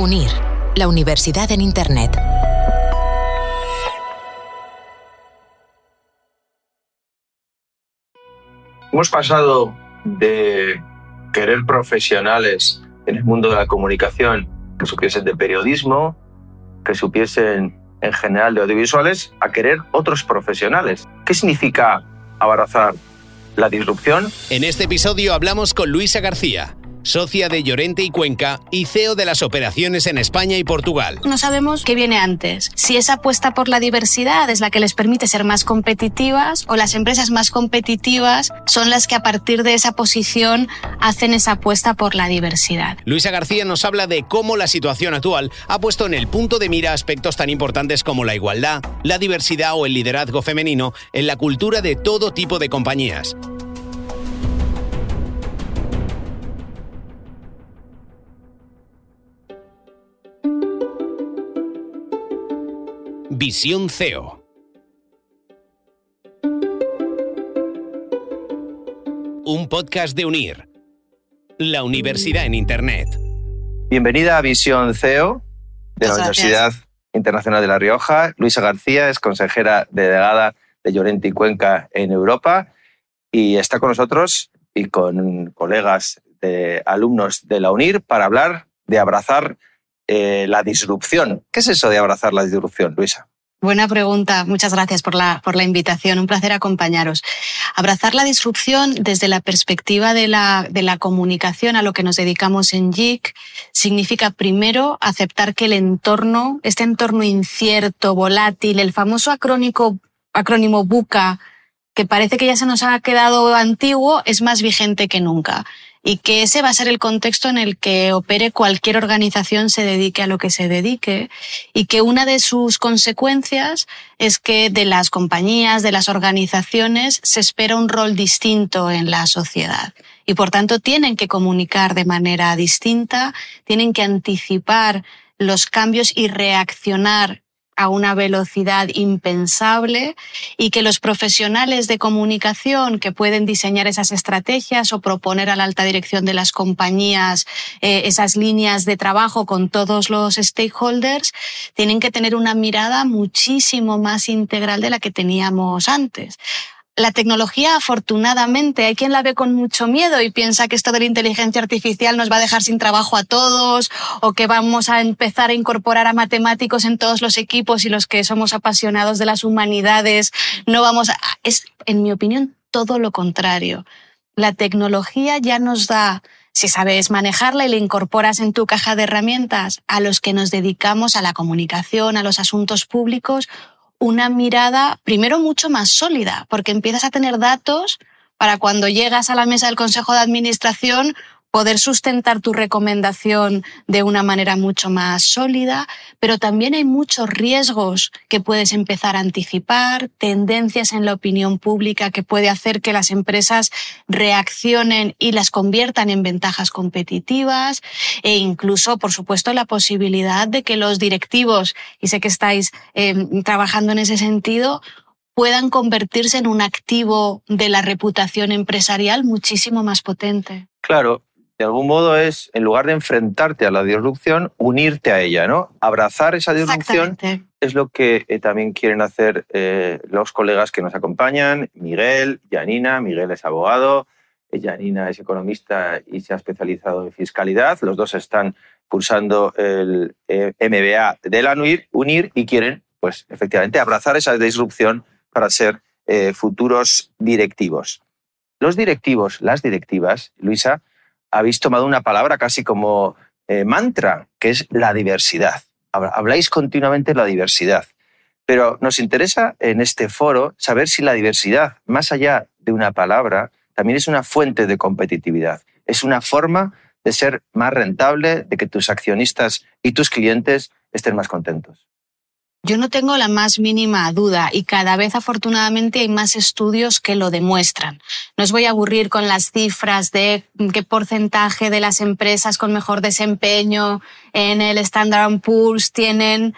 [0.00, 0.30] UNIR,
[0.76, 2.16] la universidad en Internet.
[8.92, 10.80] Hemos pasado de
[11.32, 14.48] querer profesionales en el mundo de la comunicación
[14.78, 16.16] que supiesen de periodismo,
[16.84, 21.08] que supiesen en general de audiovisuales, a querer otros profesionales.
[21.26, 22.04] ¿Qué significa
[22.38, 22.94] abrazar
[23.56, 24.30] la disrupción?
[24.50, 29.24] En este episodio hablamos con Luisa García, socia de Llorente y Cuenca y CEO de
[29.24, 31.20] las operaciones en España y Portugal.
[31.24, 34.94] No sabemos qué viene antes, si esa apuesta por la diversidad es la que les
[34.94, 39.74] permite ser más competitivas o las empresas más competitivas son las que a partir de
[39.74, 40.68] esa posición
[41.00, 42.98] hacen esa apuesta por la diversidad.
[43.04, 46.68] Luisa García nos habla de cómo la situación actual ha puesto en el punto de
[46.68, 51.36] mira aspectos tan importantes como la igualdad, la diversidad o el liderazgo femenino en la
[51.36, 53.36] cultura de todo tipo de compañías.
[63.40, 64.44] Visión CEO.
[69.44, 70.68] Un podcast de UNIR,
[71.56, 73.08] la universidad en Internet.
[73.90, 75.44] Bienvenida a Visión CEO
[75.94, 76.72] de la Universidad
[77.12, 78.32] Internacional de La Rioja.
[78.38, 82.74] Luisa García es consejera delegada de Llorente y Cuenca en Europa
[83.30, 88.98] y está con nosotros y con colegas de alumnos de la UNIR para hablar de
[88.98, 89.58] abrazar
[90.08, 91.44] eh, la disrupción.
[91.52, 93.27] ¿Qué es eso de abrazar la disrupción, Luisa?
[93.60, 94.44] Buena pregunta.
[94.44, 96.20] Muchas gracias por la, por la invitación.
[96.20, 97.24] Un placer acompañaros.
[97.74, 102.14] Abrazar la disrupción desde la perspectiva de la, de la comunicación a lo que nos
[102.14, 103.34] dedicamos en JIC
[103.72, 109.98] significa primero aceptar que el entorno, este entorno incierto, volátil, el famoso acrónico,
[110.32, 111.40] acrónimo BUCA,
[111.94, 115.66] que parece que ya se nos ha quedado antiguo, es más vigente que nunca
[116.02, 119.82] y que ese va a ser el contexto en el que opere cualquier organización se
[119.82, 121.30] dedique a lo que se dedique
[121.72, 123.86] y que una de sus consecuencias
[124.18, 129.26] es que de las compañías, de las organizaciones, se espera un rol distinto en la
[129.26, 129.92] sociedad.
[130.26, 133.34] Y por tanto tienen que comunicar de manera distinta,
[133.64, 135.04] tienen que anticipar
[135.38, 137.42] los cambios y reaccionar
[137.78, 140.16] a una velocidad impensable
[140.56, 145.62] y que los profesionales de comunicación que pueden diseñar esas estrategias o proponer a la
[145.62, 147.46] alta dirección de las compañías
[147.80, 151.32] eh, esas líneas de trabajo con todos los stakeholders
[151.74, 156.36] tienen que tener una mirada muchísimo más integral de la que teníamos antes
[156.98, 160.98] la tecnología, afortunadamente, hay quien la ve con mucho miedo y piensa que esto de
[160.98, 165.00] la inteligencia artificial nos va a dejar sin trabajo a todos o que vamos a
[165.00, 169.26] empezar a incorporar a matemáticos en todos los equipos y los que somos apasionados de
[169.26, 170.32] las humanidades
[170.66, 171.16] no vamos a...
[171.44, 173.86] Es, en mi opinión, todo lo contrario.
[174.34, 176.22] La tecnología ya nos da
[176.52, 180.50] si sabes manejarla y la incorporas en tu caja de herramientas a los que nos
[180.50, 183.48] dedicamos a la comunicación, a los asuntos públicos,
[183.98, 187.98] una mirada primero mucho más sólida, porque empiezas a tener datos
[188.36, 191.16] para cuando llegas a la mesa del Consejo de Administración
[191.50, 195.88] poder sustentar tu recomendación de una manera mucho más sólida,
[196.20, 202.10] pero también hay muchos riesgos que puedes empezar a anticipar, tendencias en la opinión pública
[202.10, 203.70] que puede hacer que las empresas
[204.08, 207.80] reaccionen y las conviertan en ventajas competitivas
[208.22, 213.14] e incluso, por supuesto, la posibilidad de que los directivos, y sé que estáis eh,
[213.44, 214.82] trabajando en ese sentido,
[215.38, 220.66] puedan convertirse en un activo de la reputación empresarial muchísimo más potente.
[220.80, 221.22] Claro,
[221.58, 225.70] de algún modo es, en lugar de enfrentarte a la disrupción, unirte a ella, ¿no?
[225.80, 227.18] Abrazar esa disrupción
[227.60, 233.00] es lo que eh, también quieren hacer eh, los colegas que nos acompañan, Miguel, Janina.
[233.00, 234.06] Miguel es abogado,
[234.52, 237.76] Janina es economista y se ha especializado en fiscalidad.
[237.82, 238.54] Los dos están
[238.86, 241.56] cursando el eh, MBA de la
[241.90, 245.82] UNIR y quieren, pues, efectivamente, abrazar esa disrupción para ser
[246.32, 248.00] futuros directivos.
[248.60, 250.80] Los directivos, las directivas, Luisa,
[251.30, 253.16] habéis tomado una palabra casi como
[253.46, 255.62] eh, mantra, que es la diversidad.
[255.92, 257.86] Habláis continuamente de la diversidad.
[258.46, 263.50] Pero nos interesa en este foro saber si la diversidad, más allá de una palabra,
[263.74, 265.62] también es una fuente de competitividad.
[265.86, 266.72] Es una forma
[267.04, 271.86] de ser más rentable, de que tus accionistas y tus clientes estén más contentos.
[272.68, 277.14] Yo no tengo la más mínima duda y cada vez afortunadamente hay más estudios que
[277.14, 278.02] lo demuestran.
[278.36, 280.44] No os voy a aburrir con las cifras de
[280.74, 284.02] qué porcentaje de las empresas con mejor desempeño
[284.34, 286.54] en el Standard Poor's tienen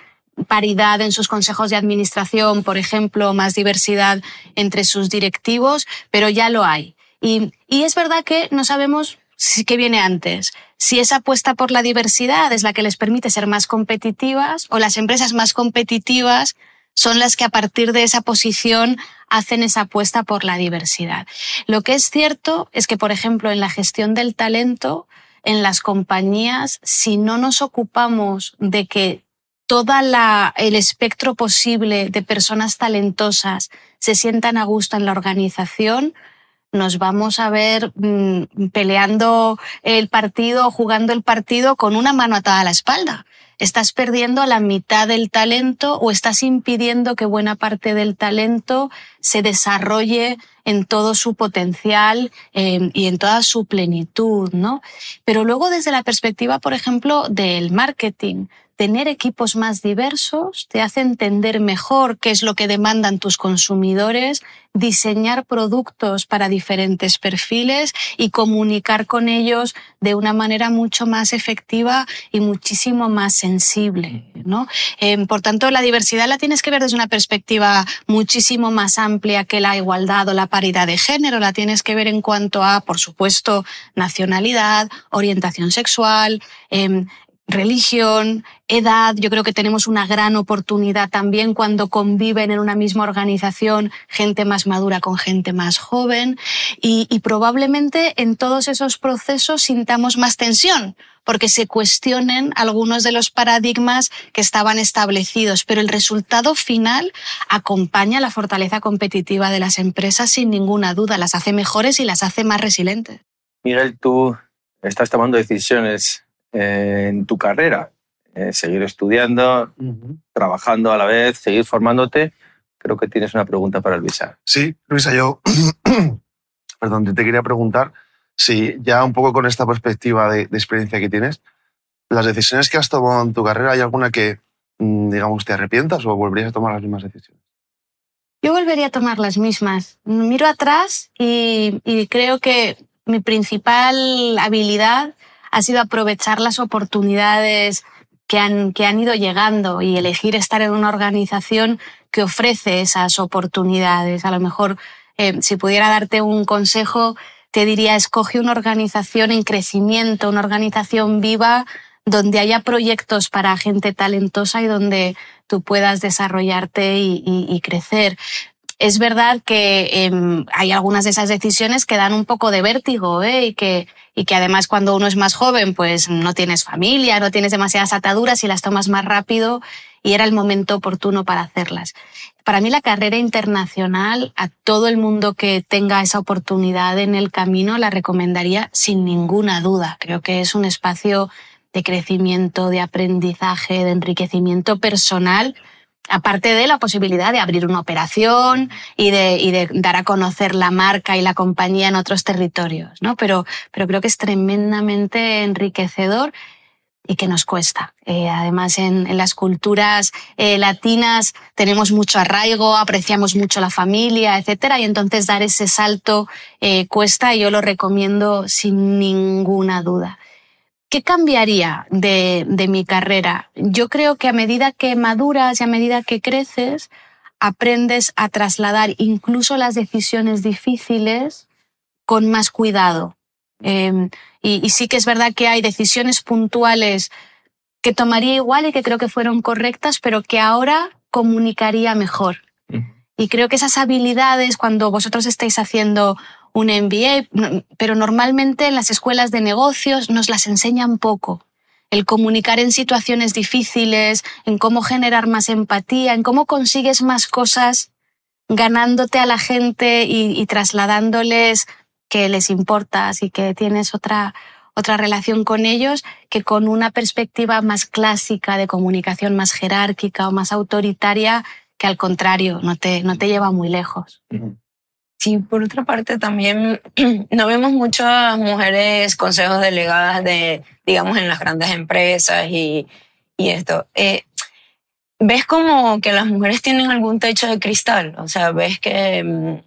[0.48, 4.20] paridad en sus consejos de administración, por ejemplo, más diversidad
[4.56, 6.96] entre sus directivos, pero ya lo hay.
[7.20, 9.18] Y, y es verdad que no sabemos
[9.64, 13.46] qué viene antes, si esa apuesta por la diversidad es la que les permite ser
[13.46, 16.56] más competitivas o las empresas más competitivas
[16.94, 18.96] son las que a partir de esa posición
[19.28, 21.26] hacen esa apuesta por la diversidad.
[21.66, 25.06] Lo que es cierto es que, por ejemplo, en la gestión del talento,
[25.44, 29.22] en las compañías, si no nos ocupamos de que
[29.66, 29.92] todo
[30.56, 36.14] el espectro posible de personas talentosas se sientan a gusto en la organización,
[36.72, 42.60] nos vamos a ver mm, peleando el partido, jugando el partido con una mano atada
[42.60, 43.26] a la espalda.
[43.58, 48.90] Estás perdiendo la mitad del talento o estás impidiendo que buena parte del talento
[49.20, 54.80] se desarrolle en todo su potencial em, y en toda su plenitud, ¿no?
[55.26, 58.46] Pero luego desde la perspectiva, por ejemplo, del marketing,
[58.80, 64.40] tener equipos más diversos te hace entender mejor qué es lo que demandan tus consumidores,
[64.72, 72.06] diseñar productos para diferentes perfiles y comunicar con ellos de una manera mucho más efectiva
[72.32, 74.24] y muchísimo más sensible.
[74.46, 74.66] ¿no?
[74.98, 79.44] Eh, por tanto, la diversidad la tienes que ver desde una perspectiva muchísimo más amplia
[79.44, 81.38] que la igualdad o la paridad de género.
[81.38, 87.04] La tienes que ver en cuanto a, por supuesto, nacionalidad, orientación sexual, eh,
[87.50, 89.14] religión, edad.
[89.16, 94.44] Yo creo que tenemos una gran oportunidad también cuando conviven en una misma organización gente
[94.44, 96.38] más madura con gente más joven
[96.80, 103.30] y, probablemente en todos esos procesos sintamos más tensión porque se cuestionen algunos de los
[103.30, 107.12] paradigmas que estaban establecidos, pero el resultado final
[107.48, 112.22] acompaña la fortaleza competitiva de las empresas sin ninguna duda, las hace mejores y las
[112.22, 113.20] hace más resilientes.
[113.62, 114.36] Miguel, tú
[114.82, 117.92] estás tomando decisiones en tu carrera.
[118.32, 119.74] Eh, seguir estudiando,
[120.32, 122.32] trabajando a la vez, seguir formándote.
[122.78, 124.38] Creo que tienes una pregunta para Luisa.
[124.44, 125.40] Sí, Luisa, yo,
[126.80, 127.92] perdón, te quería preguntar
[128.36, 131.42] si ya un poco con esta perspectiva de, experiencia que tienes,
[132.08, 134.38] las decisiones que has tomado en tu carrera, ¿hay alguna que,
[134.78, 137.42] mm, digamos, te arrepientas o volverías a tomar las mismas decisiones?
[138.42, 139.98] Yo volvería a tomar las mismas.
[140.04, 145.14] Miro atrás y creo que mi principal habilidad
[145.50, 147.84] ha sido aprovechar las oportunidades
[148.26, 151.80] que han, que han ido llegando y elegir estar en una organización
[152.10, 154.24] que ofrece esas oportunidades.
[154.24, 154.78] A lo mejor,
[155.16, 157.16] eh, si pudiera darte un consejo,
[157.50, 161.66] te diría, escoge una organización en crecimiento, una organización viva
[162.06, 168.16] donde haya proyectos para gente talentosa y donde tú puedas desarrollarte y, crecer.
[168.80, 173.22] Es verdad que em, hay algunas de esas decisiones que dan un poco de vértigo
[173.22, 173.44] ¿eh?
[173.44, 177.30] y, que, y que además cuando uno es más joven, pues no tienes familia, no
[177.30, 179.60] tienes demasiadas ataduras y las tomas más rápido
[180.02, 181.92] y era el momento oportuno para hacerlas.
[182.42, 187.30] Para mí la carrera internacional, a todo el mundo que tenga esa oportunidad en el
[187.30, 189.98] camino, la recomendaría sin ninguna duda.
[190.00, 191.28] Creo que es un espacio
[191.74, 195.54] de crecimiento, de aprendizaje, de enriquecimiento personal
[196.10, 201.16] aparte de la posibilidad de abrir una operación y de, dar a conocer la marca
[201.16, 203.16] y la compañía en otros territorios, ¿no?
[203.16, 206.32] Pero, pero creo que es tremendamente enriquecedor
[207.06, 207.94] y que nos cuesta.
[208.04, 214.78] Eh, además, en, las culturas eh, latinas tenemos mucho arraigo, apreciamos mucho la familia, etcétera,
[214.80, 216.28] y entonces dar ese salto
[216.60, 220.18] eh, cuesta y yo lo recomiendo sin ninguna duda.
[220.90, 223.48] ¿Qué cambiaría de, mi carrera?
[223.54, 226.90] Yo creo que a medida que maduras y a medida que creces,
[227.38, 231.48] aprendes a trasladar incluso las decisiones difíciles
[232.06, 233.16] con más cuidado.
[233.62, 234.10] Em,
[234.42, 237.12] y, sí que es verdad que hay decisiones puntuales
[237.82, 242.42] que tomaría igual y que creo que fueron correctas, pero que ahora comunicaría mejor.
[243.16, 246.16] Y creo que esas habilidades, cuando vosotros estáis haciendo
[246.52, 247.28] un MBA,
[247.78, 251.44] pero normalmente en las escuelas de negocios nos las enseñan poco.
[251.90, 257.90] El comunicar en situaciones difíciles, en cómo generar más empatía, en cómo consigues más cosas
[258.48, 261.66] ganándote a la gente y, trasladándoles
[262.08, 264.34] que les importas y que tienes otra,
[264.74, 270.32] otra relación con ellos que con una perspectiva más clásica de comunicación más jerárquica o
[270.32, 271.44] más autoritaria
[271.78, 274.22] que al contrario no te, no te lleva muy lejos.
[275.20, 276.80] Sí, por otra parte también
[277.30, 282.86] no vemos muchas mujeres consejos delegadas de, digamos, en las grandes empresas y,
[283.36, 283.86] y esto.
[283.94, 284.22] Eh,
[285.18, 288.14] ¿Ves como que las mujeres tienen algún techo de cristal?
[288.16, 289.58] O sea, ¿ves que mm,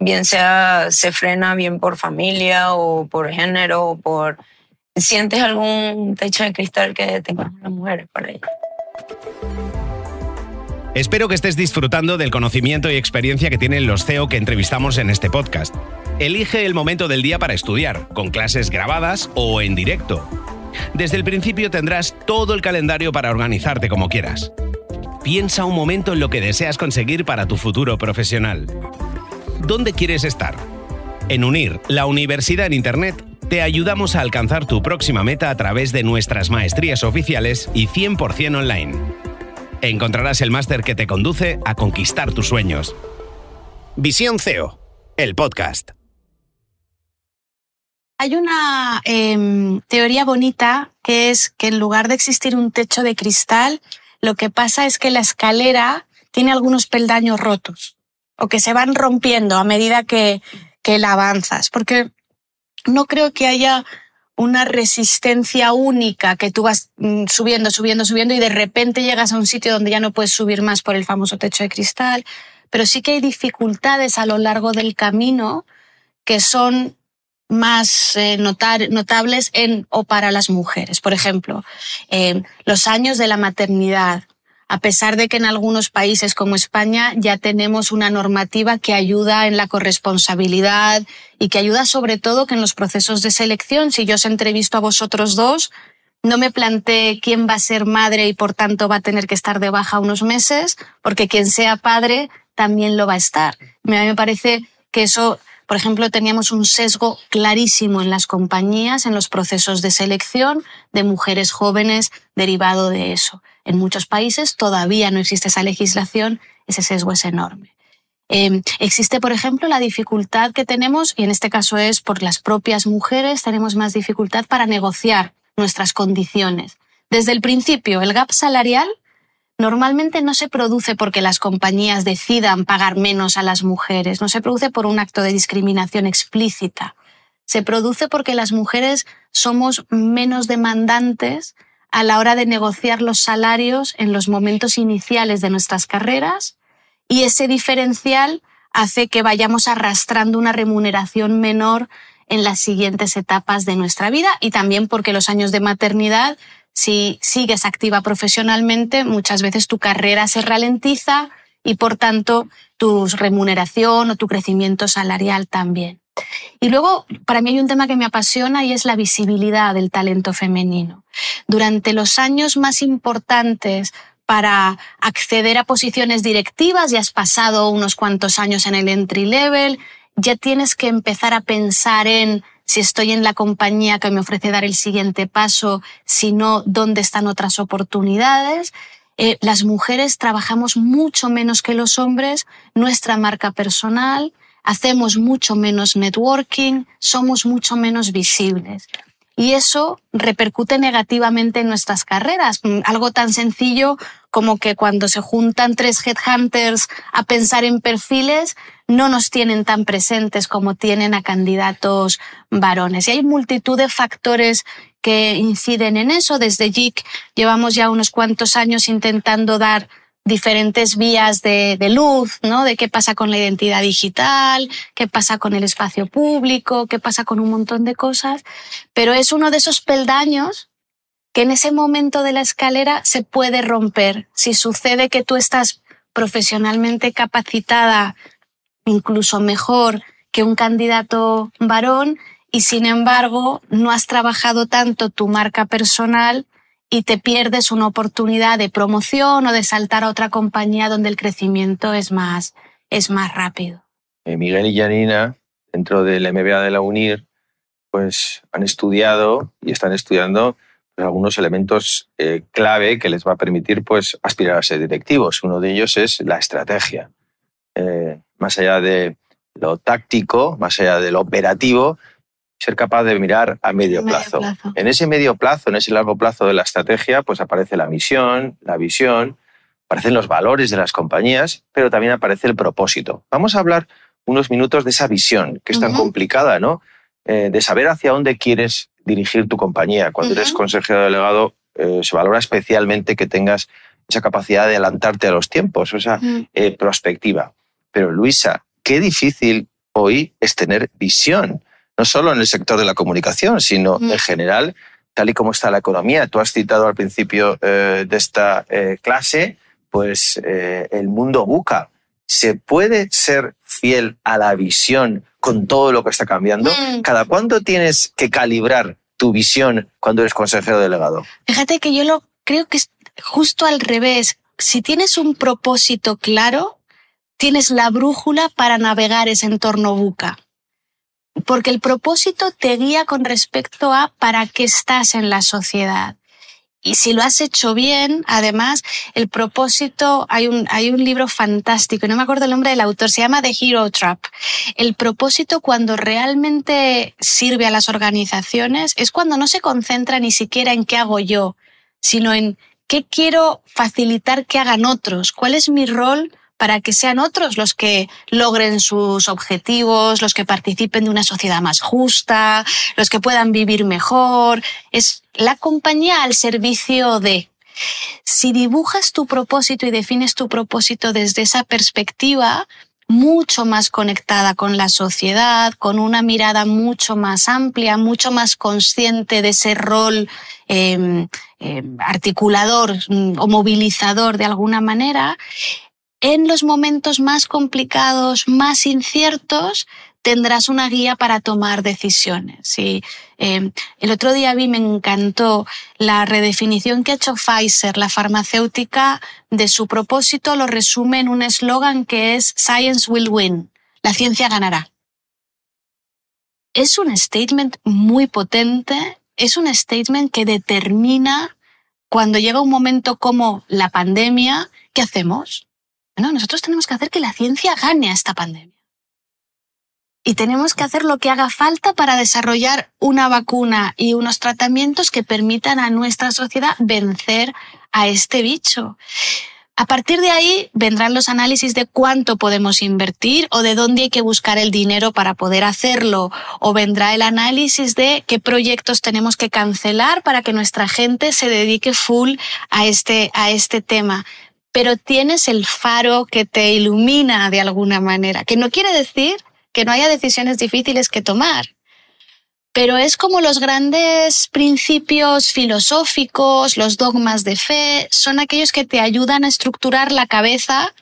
[0.00, 4.36] bien sea se frena bien por familia o por género o por...
[4.94, 8.40] ¿Sientes algún techo de cristal que tengan las mujeres para ello?
[10.94, 15.08] Espero que estés disfrutando del conocimiento y experiencia que tienen los CEO que entrevistamos en
[15.08, 15.72] este podcast.
[16.18, 20.28] Elige el momento del día para estudiar, con clases grabadas o en directo.
[20.92, 24.50] Desde el principio tendrás todo el calendario para organizarte como quieras.
[25.22, 28.66] Piensa un momento en lo que deseas conseguir para tu futuro profesional.
[29.60, 30.56] ¿Dónde quieres estar?
[31.28, 33.14] En Unir, la universidad en Internet,
[33.48, 38.56] te ayudamos a alcanzar tu próxima meta a través de nuestras maestrías oficiales y 100%
[38.56, 39.29] online.
[39.82, 42.94] Encontrarás el máster que te conduce a conquistar tus sueños.
[43.96, 44.78] Visión CEO,
[45.16, 45.92] el podcast.
[48.18, 53.16] Hay una em, teoría bonita que es que en lugar de existir un techo de
[53.16, 53.80] cristal,
[54.20, 57.96] lo que pasa es que la escalera tiene algunos peldaños rotos
[58.36, 60.42] o que se van rompiendo a medida que,
[60.82, 61.70] que la avanzas.
[61.70, 62.10] Porque
[62.86, 63.86] no creo que haya
[64.40, 69.36] una resistencia única que tú vas mm, subiendo, subiendo, subiendo y de repente llegas a
[69.36, 72.24] un sitio donde ya no puedes subir más por el famoso techo de cristal,
[72.70, 75.66] pero sí que hay dificultades a lo largo del camino
[76.24, 76.96] que son
[77.48, 81.02] más eh, notables en o para las mujeres.
[81.02, 81.62] Por ejemplo,
[82.08, 84.24] eh, los años de la maternidad,
[84.70, 89.48] a pesar de que en algunos países como España ya tenemos una normativa que ayuda
[89.48, 91.02] en la corresponsabilidad
[91.40, 94.76] y que ayuda sobre todo que en los procesos de selección, si yo os entrevisto
[94.76, 95.72] a vosotros dos,
[96.22, 99.34] no me planteé quién va a ser madre y por tanto va a tener que
[99.34, 103.56] estar de baja unos meses, porque quien sea padre también lo va a estar.
[103.60, 104.62] A mí me parece
[104.92, 109.92] que eso por ejemplo, teníamos un sesgo clarísimo en las compañías, en los procesos de
[109.92, 113.40] selección de mujeres jóvenes derivado de eso.
[113.64, 117.76] En muchos países todavía no existe esa legislación, ese sesgo es enorme.
[118.28, 122.40] Em, existe, por ejemplo, la dificultad que tenemos, y en este caso es por las
[122.40, 126.78] propias mujeres, tenemos más dificultad para negociar nuestras condiciones.
[127.10, 128.88] Desde el principio, el gap salarial
[129.60, 134.40] normalmente no se produce porque las compañías decidan pagar menos a las mujeres, no se
[134.40, 136.96] produce por un acto de discriminación explícita.
[137.44, 141.54] Se produce porque las mujeres somos menos demandantes
[141.92, 146.56] a la hora de negociar los salarios en los momentos iniciales de nuestras carreras
[147.08, 151.88] y ese diferencial hace que vayamos arrastrando una remuneración menor
[152.28, 156.38] en las siguientes etapas de nuestra vida y también porque los años de maternidad
[156.72, 161.30] si sigues activa profesionalmente, muchas veces tu carrera se ralentiza
[161.62, 166.00] y por tanto tu remuneración o tu crecimiento salarial también.
[166.60, 169.90] Y luego, para mí hay un tema que me apasiona y es la visibilidad del
[169.90, 171.04] talento femenino.
[171.46, 173.92] Durante los años más importantes
[174.26, 179.78] para acceder a posiciones directivas, ya has pasado unos cuantos años en el entry level,
[180.16, 184.52] ya tienes que empezar a pensar en si estoy en la compañía que me ofrece
[184.52, 188.72] dar el siguiente paso, si no, dónde están otras oportunidades.
[189.16, 192.46] Eh, las mujeres trabajamos mucho menos que los hombres,
[192.76, 198.86] nuestra marca personal, hacemos mucho menos networking, somos mucho menos visibles.
[199.40, 202.60] Y eso repercute negativamente en nuestras carreras.
[202.62, 203.96] Mm, algo tan sencillo
[204.30, 208.54] como que cuando se juntan tres headhunters a pensar en perfiles,
[208.86, 212.20] no nos tienen tan presentes como tienen a candidatos
[212.50, 213.08] varones.
[213.08, 214.66] Y hay multitud de factores
[215.00, 216.38] que inciden en eso.
[216.38, 217.02] Desde JIC
[217.34, 219.88] llevamos ya unos cuantos años intentando dar
[220.24, 222.64] diferentes vías de, luz, ¿no?
[222.64, 227.24] De qué pasa con la identidad digital, qué pasa con el espacio público, qué pasa
[227.24, 228.42] con un montón de cosas.
[228.92, 230.70] Pero es uno de esos peldaños
[231.32, 234.28] que en ese momento de la escalera se puede romper.
[234.34, 238.16] Si sucede que tú estás profesionalmente capacitada
[238.84, 242.18] incluso mejor que un candidato varón
[242.50, 246.46] y sin embargo no has trabajado tanto tu marca personal
[246.90, 251.16] y te pierdes una oportunidad de promoción o de saltar a otra compañía donde el
[251.16, 252.54] crecimiento es más,
[252.90, 253.84] es más rápido.
[254.24, 255.36] Eh, Miguel y Janina,
[255.72, 257.24] dentro del MBA de la UNIR,
[257.90, 260.56] pues han estudiado y están estudiando
[260.94, 265.44] pues, algunos elementos eh, clave que les va a permitir pues, aspirar a ser directivos.
[265.44, 267.10] Uno de ellos es la estrategia.
[267.76, 269.16] Eh, más allá de
[269.54, 271.98] lo táctico, más allá de lo operativo,
[272.60, 274.40] ser capaz de mirar a medio, plazo.
[274.74, 278.58] En ese medio plazo, en ese largo plazo de la estrategia, pues aparece la misión,
[278.60, 279.38] la visión,
[279.86, 283.24] aparecen los valores de las compañías, pero también aparece el propósito.
[283.30, 283.88] Vamos a hablar
[284.26, 286.82] unos minutos de esa visión, que es tan complicada, ¿no?
[287.24, 290.12] Eh, de saber hacia dónde quieres dirigir tu compañía.
[290.12, 293.68] Cuando eres consejero delegado, eh, se valora especialmente que tengas
[294.08, 296.20] esa capacidad de adelantarte a los tiempos, esa
[296.52, 297.54] eh, perspectiva.
[297.90, 301.64] Pero Luisa, qué difícil hoy es tener visión,
[302.00, 304.74] no solo en el sector de la comunicación, sino en general,
[305.12, 306.28] tal y como está la economía.
[306.28, 309.58] Tú has citado al principio eh, de esta eh, clase,
[309.90, 311.90] pues eh, el mundo buca.
[312.24, 316.70] ¿Se puede ser fiel a la visión con todo lo que está cambiando?
[317.02, 321.26] ¿Cada cuánto tienes que calibrar tu visión cuando eres consejero delegado?
[321.46, 322.88] Fíjate que yo lo creo que es
[323.22, 324.38] justo al revés.
[324.56, 326.78] Si tienes un propósito claro,
[327.36, 330.38] tienes la brújula para navegar ese entorno buca.
[331.46, 336.16] Porque el propósito te guía con respecto a para qué estás en la sociedad.
[336.82, 338.82] Y si lo has hecho bien, además,
[339.14, 343.10] el propósito, hay un, hay un libro fantástico, no me acuerdo el nombre del autor,
[343.10, 344.18] se llama The Hero Trap.
[344.76, 350.72] El propósito cuando realmente sirve a las organizaciones es cuando no se concentra ni siquiera
[350.72, 351.54] en qué hago yo,
[352.00, 352.56] sino en
[352.86, 357.72] qué quiero facilitar que hagan otros, cuál es mi rol para que sean otros los
[357.72, 363.50] que logren sus objetivos, los que participen de una sociedad más justa, los que puedan
[363.50, 364.62] vivir mejor.
[364.92, 367.48] Es la compañía al servicio de.
[368.24, 372.68] Si dibujas tu propósito y defines tu propósito desde esa perspectiva,
[373.08, 379.40] mucho más conectada con la sociedad, con una mirada mucho más amplia, mucho más consciente
[379.40, 380.28] de ese rol
[380.68, 381.26] em,
[381.58, 385.38] em, articulador mm, o movilizador de alguna manera,
[386.20, 389.86] en los momentos más complicados, más inciertos,
[390.22, 392.74] tendrás una guía para tomar decisiones.
[392.78, 393.00] Eh,
[393.38, 395.66] el otro día vi, me encantó
[395.98, 401.42] la redefinición que ha hecho Pfizer, la farmacéutica, de su propósito, lo resume en un
[401.42, 403.70] eslogan que es Science will win,
[404.02, 404.90] la ciencia ganará.
[406.74, 411.56] Es un statement muy potente, es un statement que determina
[412.08, 415.66] cuando llega un momento como la pandemia, ¿qué hacemos?
[416.20, 418.74] No, nosotros tenemos que hacer que la ciencia gane a esta pandemia.
[420.22, 425.10] Y tenemos que hacer lo que haga falta para desarrollar una vacuna y unos tratamientos
[425.10, 427.54] que permitan a nuestra sociedad vencer
[427.90, 428.98] a este bicho.
[429.76, 434.10] A partir de ahí vendrán los análisis de cuánto podemos invertir o de dónde hay
[434.10, 436.30] que buscar el dinero para poder hacerlo.
[436.60, 441.48] O vendrá el análisis de qué proyectos tenemos que cancelar para que nuestra gente se
[441.48, 442.36] dedique full
[442.68, 444.26] a este, a este tema
[444.72, 449.36] pero tienes el faro que te ilumina de alguna manera, que no quiere decir
[449.72, 451.66] que no haya decisiones difíciles que tomar,
[452.72, 459.00] pero es como los grandes principios filosóficos, los dogmas de fe, son aquellos que te
[459.00, 460.94] ayudan a estructurar la cabeza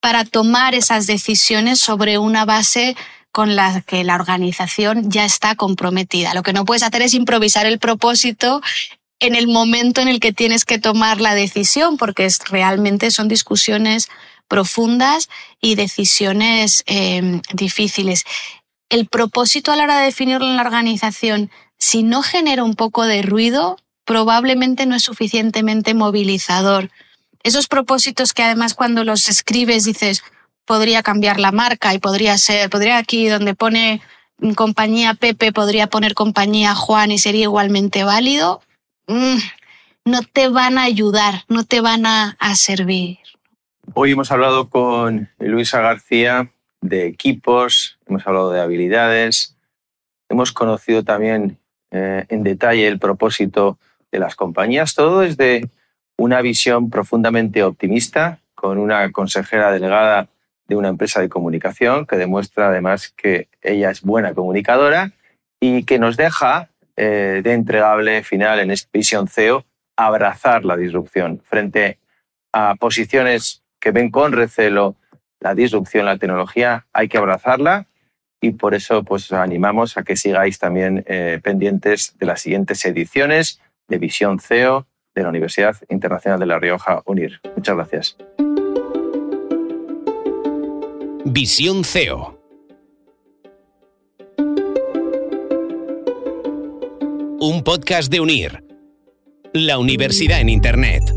[0.00, 2.94] para tomar esas decisiones sobre una base
[3.32, 6.34] con la que la organización ya está comprometida.
[6.34, 8.60] Lo que no puedes hacer es improvisar el propósito
[9.20, 13.28] en el momento en el que tienes que tomar la decisión, porque es, realmente son
[13.28, 14.08] discusiones
[14.46, 15.28] profundas
[15.60, 18.24] y decisiones em, difíciles.
[18.88, 23.04] El propósito a la hora de definirlo en la organización, si no genera un poco
[23.04, 26.90] de ruido, probablemente no es suficientemente movilizador.
[27.42, 30.22] Esos propósitos que además cuando los escribes dices,
[30.64, 34.00] podría cambiar la marca y podría ser, podría aquí donde pone
[34.54, 38.62] compañía Pepe, podría poner compañía Juan y sería igualmente válido,
[39.08, 39.38] Mm,
[40.04, 43.16] no te van a ayudar, no te van a, servir.
[43.94, 46.50] Hoy hemos hablado con Luisa García
[46.82, 49.56] de equipos, hemos hablado de habilidades,
[50.28, 51.58] hemos conocido también
[51.90, 53.78] eh, en detalle el propósito
[54.12, 55.70] de las compañías, todo desde
[56.18, 60.28] una visión profundamente optimista, con una consejera delegada
[60.66, 65.12] de una empresa de comunicación que demuestra además que ella es buena comunicadora
[65.60, 66.68] y que nos deja
[67.00, 69.64] eh, de entregable final en esta visión CEO,
[69.96, 71.98] abrazar la disrupción frente
[72.52, 74.96] a posiciones que ven con recelo
[75.38, 77.86] la disrupción, la tecnología, hay que abrazarla
[78.40, 83.60] y por eso pues animamos a que sigáis también eh, pendientes de las siguientes ediciones
[83.86, 87.40] de Visión CEO de la Universidad Internacional de La Rioja UNIR.
[87.54, 88.16] Muchas gracias.
[91.24, 92.37] Visión CEO
[97.40, 98.64] un podcast de UNIR,
[99.52, 101.14] la universidad en Internet.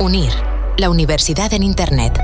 [0.00, 0.32] UNIR,
[0.78, 2.18] la universidad en Internet.